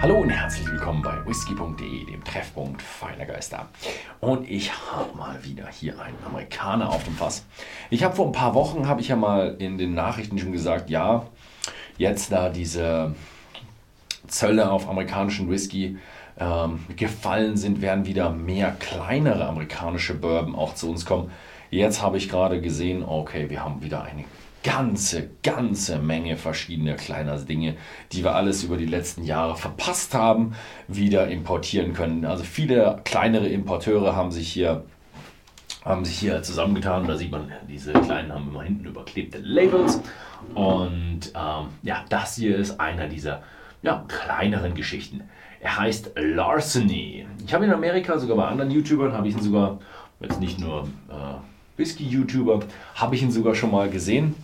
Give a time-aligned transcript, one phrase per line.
[0.00, 3.68] Hallo und herzlich willkommen bei whisky.de, dem Treffpunkt feiner Geister.
[4.20, 7.44] Und ich habe mal wieder hier einen Amerikaner auf dem Fass.
[7.90, 10.88] Ich habe vor ein paar Wochen, habe ich ja mal in den Nachrichten schon gesagt,
[10.88, 11.26] ja,
[11.96, 13.16] jetzt da diese
[14.28, 15.98] Zölle auf amerikanischen Whisky
[16.38, 21.32] ähm, gefallen sind, werden wieder mehr kleinere amerikanische Bourbon auch zu uns kommen.
[21.70, 24.24] Jetzt habe ich gerade gesehen, okay, wir haben wieder eine
[24.68, 27.76] ganze, ganze Menge verschiedener kleiner Dinge,
[28.12, 30.52] die wir alles über die letzten Jahre verpasst haben,
[30.88, 32.26] wieder importieren können.
[32.26, 34.84] Also viele kleinere Importeure haben sich hier
[35.84, 37.06] haben sich hier zusammengetan.
[37.06, 40.02] Da sieht man, diese kleinen haben immer hinten überklebte Labels.
[40.54, 43.42] Und ähm, ja, das hier ist einer dieser
[43.80, 45.22] ja, kleineren Geschichten.
[45.60, 47.26] Er heißt Larceny.
[47.46, 49.78] Ich habe in Amerika, sogar bei anderen YouTubern, habe ich ihn sogar,
[50.20, 52.60] jetzt nicht nur äh, Whisky-YouTuber,
[52.96, 54.34] habe ich ihn sogar schon mal gesehen.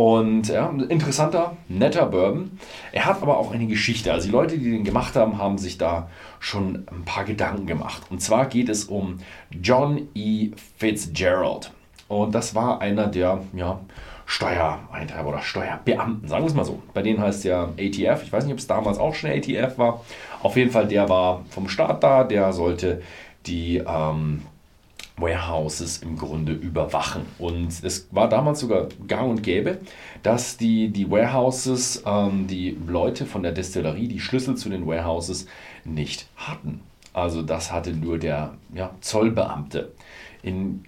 [0.00, 2.52] Und ja, interessanter, netter Bourbon.
[2.90, 4.10] Er hat aber auch eine Geschichte.
[4.10, 8.04] Also die Leute, die den gemacht haben, haben sich da schon ein paar Gedanken gemacht.
[8.08, 9.18] Und zwar geht es um
[9.50, 10.52] John E.
[10.78, 11.72] Fitzgerald.
[12.08, 13.78] Und das war einer der ja,
[14.24, 16.80] Steuereintreiber oder Steuerbeamten, sagen wir es mal so.
[16.94, 18.22] Bei denen heißt ja ATF.
[18.22, 20.02] Ich weiß nicht, ob es damals auch schon ATF war.
[20.42, 22.24] Auf jeden Fall, der war vom Staat da.
[22.24, 23.02] Der sollte
[23.44, 24.44] die ähm,
[25.20, 27.22] Warehouses im Grunde überwachen.
[27.38, 29.78] Und es war damals sogar gang und gäbe,
[30.22, 35.46] dass die, die Warehouses, ähm, die Leute von der Destillerie, die Schlüssel zu den Warehouses
[35.84, 36.80] nicht hatten.
[37.12, 39.92] Also das hatte nur der ja, Zollbeamte.
[40.42, 40.84] In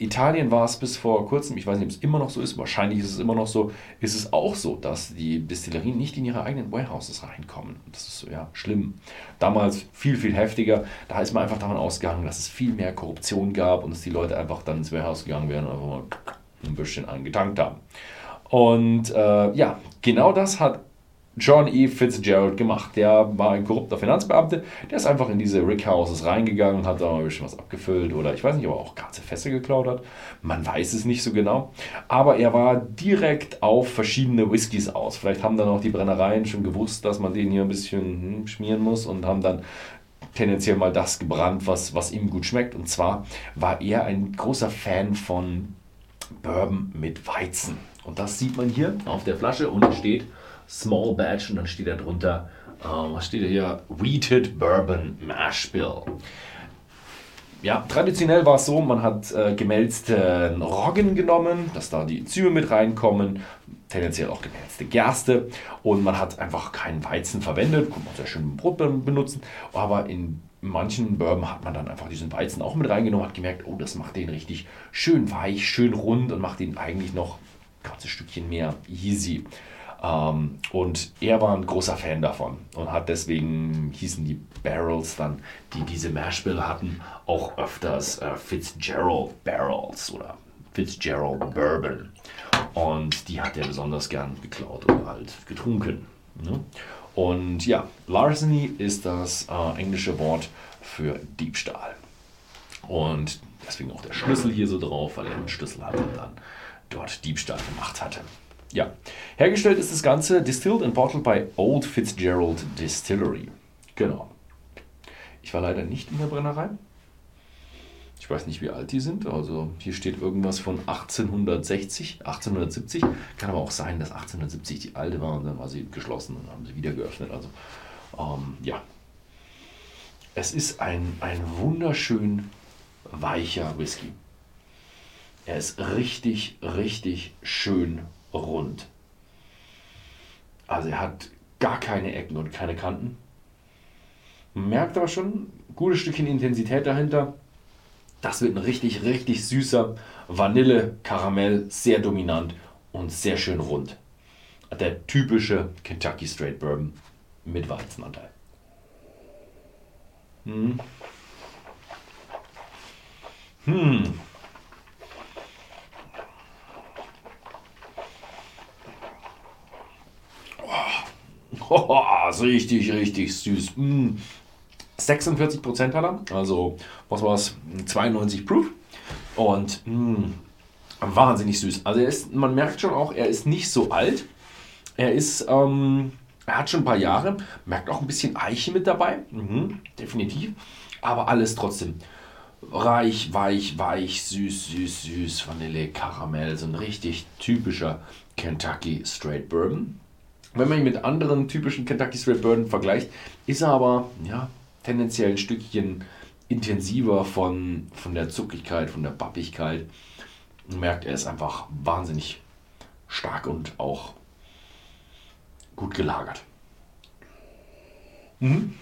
[0.00, 2.56] Italien war es bis vor kurzem, ich weiß nicht, ob es immer noch so ist,
[2.56, 3.70] wahrscheinlich ist es immer noch so,
[4.00, 7.76] ist es auch so, dass die Destillerien nicht in ihre eigenen Warehouses reinkommen.
[7.92, 8.94] Das ist ja schlimm.
[9.38, 10.84] Damals viel, viel heftiger.
[11.08, 14.10] Da ist man einfach davon ausgegangen, dass es viel mehr Korruption gab und dass die
[14.10, 16.02] Leute einfach dann ins Warehouse gegangen wären und einfach mal
[16.64, 17.76] ein bisschen angetankt haben.
[18.48, 20.80] Und äh, ja, genau das hat
[21.36, 21.86] John E.
[21.86, 22.96] Fitzgerald gemacht.
[22.96, 24.62] Der war ein korrupter Finanzbeamter.
[24.90, 28.34] Der ist einfach in diese Rickhouses reingegangen, hat da mal ein bisschen was abgefüllt oder
[28.34, 30.02] ich weiß nicht, ob er auch ganze Fässer geklaut hat.
[30.42, 31.72] Man weiß es nicht so genau.
[32.08, 35.16] Aber er war direkt auf verschiedene Whiskys aus.
[35.16, 38.46] Vielleicht haben dann auch die Brennereien schon gewusst, dass man den hier ein bisschen hm,
[38.46, 39.62] schmieren muss und haben dann
[40.34, 42.74] tendenziell mal das gebrannt, was, was ihm gut schmeckt.
[42.74, 45.74] Und zwar war er ein großer Fan von
[46.42, 47.78] Bourbon mit Weizen.
[48.04, 49.70] Und das sieht man hier auf der Flasche.
[49.70, 50.24] Unten steht
[50.70, 52.48] Small Batch und dann steht da drunter,
[52.80, 53.82] äh, was steht hier?
[53.88, 56.02] Wheated Bourbon Mash Bill.
[57.62, 62.50] Ja, traditionell war es so, man hat äh, gemälzten Roggen genommen, dass da die Enzyme
[62.50, 63.42] mit reinkommen,
[63.90, 65.48] tendenziell auch gemälzte Gerste
[65.82, 69.42] und man hat einfach keinen Weizen verwendet, kann man sehr schön im Brot benutzen,
[69.74, 73.66] aber in manchen Bourbon hat man dann einfach diesen Weizen auch mit reingenommen, hat gemerkt,
[73.66, 77.38] oh, das macht den richtig schön weich, schön rund und macht den eigentlich noch
[77.82, 79.44] ein ganzes Stückchen mehr easy.
[80.02, 85.42] Ähm, und er war ein großer Fan davon und hat deswegen hießen die Barrels dann,
[85.74, 90.36] die diese Mashbill hatten, auch öfters äh, Fitzgerald Barrels oder
[90.72, 92.10] Fitzgerald Bourbon.
[92.74, 96.06] Und die hat er besonders gern geklaut oder halt getrunken.
[96.42, 96.60] Ne?
[97.14, 100.48] Und ja, Larceny ist das äh, englische Wort
[100.80, 101.96] für Diebstahl.
[102.88, 106.32] Und deswegen auch der Schlüssel hier so drauf, weil er einen Schlüssel hatte und dann
[106.88, 108.20] dort Diebstahl gemacht hatte.
[108.72, 108.92] Ja,
[109.36, 113.48] hergestellt ist das Ganze distilled and bottled by Old Fitzgerald Distillery.
[113.96, 114.30] Genau.
[115.42, 116.70] Ich war leider nicht in der Brennerei.
[118.20, 119.26] Ich weiß nicht, wie alt die sind.
[119.26, 123.02] Also hier steht irgendwas von 1860, 1870.
[123.38, 126.48] Kann aber auch sein, dass 1870 die alte war und dann war sie geschlossen und
[126.48, 127.32] haben sie wieder geöffnet.
[127.32, 127.48] Also
[128.16, 128.82] ähm, ja.
[130.36, 132.50] Es ist ein, ein wunderschön
[133.10, 134.12] weicher Whisky.
[135.44, 138.02] Er ist richtig, richtig schön
[138.32, 138.86] rund.
[140.66, 143.16] Also er hat gar keine Ecken und keine Kanten.
[144.54, 147.34] Man merkt aber schon, ein gutes Stückchen Intensität dahinter.
[148.20, 149.96] Das wird ein richtig, richtig süßer
[150.28, 152.54] Vanille-Karamell, sehr dominant
[152.92, 153.96] und sehr schön rund.
[154.78, 156.92] Der typische Kentucky Straight Bourbon
[157.44, 158.30] mit Weizenanteil.
[160.44, 160.78] Hm.
[163.64, 164.14] Hm.
[172.40, 173.76] Richtig, richtig süß.
[173.76, 174.16] Mm.
[174.98, 176.76] 46% hat er, also
[177.08, 177.56] was war es?
[177.86, 178.66] 92 Proof.
[179.36, 180.34] Und mm,
[181.00, 181.82] wahnsinnig süß.
[181.84, 184.26] Also ist, man merkt schon auch, er ist nicht so alt.
[184.96, 186.12] Er ist, ähm,
[186.46, 190.52] er hat schon ein paar Jahre, merkt auch ein bisschen Eiche mit dabei, mhm, definitiv.
[191.00, 191.94] Aber alles trotzdem
[192.70, 198.00] reich, weich, weich, süß, süß, süß, Vanille, Karamell, so ein richtig typischer
[198.36, 199.98] Kentucky Straight Bourbon.
[200.52, 203.10] Wenn man ihn mit anderen typischen Kentucky Straight Bourbon vergleicht,
[203.46, 204.48] ist er aber ja,
[204.82, 206.04] tendenziell ein Stückchen
[206.48, 209.88] intensiver von, von der Zuckigkeit, von der Bappigkeit.
[210.68, 212.40] Man merkt, er ist einfach wahnsinnig
[213.06, 214.14] stark und auch
[215.76, 216.42] gut gelagert.
[218.40, 218.74] Mhm.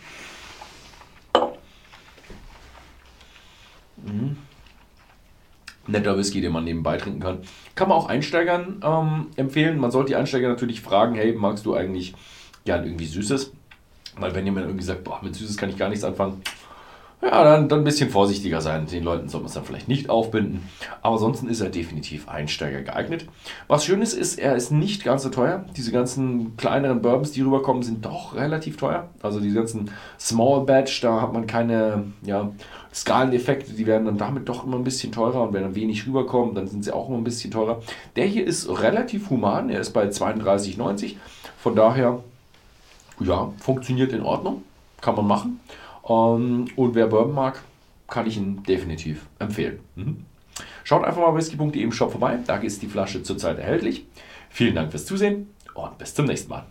[3.97, 4.37] Mhm.
[5.88, 7.38] Netter Whisky, den man nebenbei trinken kann.
[7.75, 9.79] Kann man auch Einsteigern ähm, empfehlen.
[9.79, 12.14] Man sollte die Einsteiger natürlich fragen, hey, magst du eigentlich
[12.64, 13.52] gern irgendwie Süßes?
[14.19, 16.43] Weil wenn jemand irgendwie sagt, boah, mit Süßes kann ich gar nichts anfangen,
[17.20, 18.87] ja, dann, dann ein bisschen vorsichtiger sein.
[18.87, 20.69] Den Leuten soll man es dann vielleicht nicht aufbinden.
[21.03, 23.26] Aber ansonsten ist er definitiv Einsteiger geeignet.
[23.67, 25.65] Was schön ist, ist, er ist nicht ganz so teuer.
[25.76, 29.09] Diese ganzen kleineren Bourbons, die rüberkommen, sind doch relativ teuer.
[29.20, 32.53] Also die ganzen Small Batch, da hat man keine ja,
[32.94, 35.43] Skaleneffekte, die werden dann damit doch immer ein bisschen teurer.
[35.43, 37.82] Und wenn dann wenig rüberkommen, dann sind sie auch immer ein bisschen teurer.
[38.14, 39.71] Der hier ist relativ human.
[39.71, 41.17] Er ist bei 32,90.
[41.59, 42.21] Von daher,
[43.19, 44.62] ja, funktioniert in Ordnung.
[45.00, 45.61] Kann man machen.
[46.08, 47.62] Ähm, und wer Bourbon mag,
[48.06, 49.81] kann ich ihn definitiv empfehlen.
[49.96, 50.25] Mhm.
[50.84, 54.06] Schaut einfach mal whisky.de im Shop vorbei, da ist die Flasche zurzeit erhältlich.
[54.49, 56.66] Vielen Dank fürs Zusehen und bis zum nächsten Mal.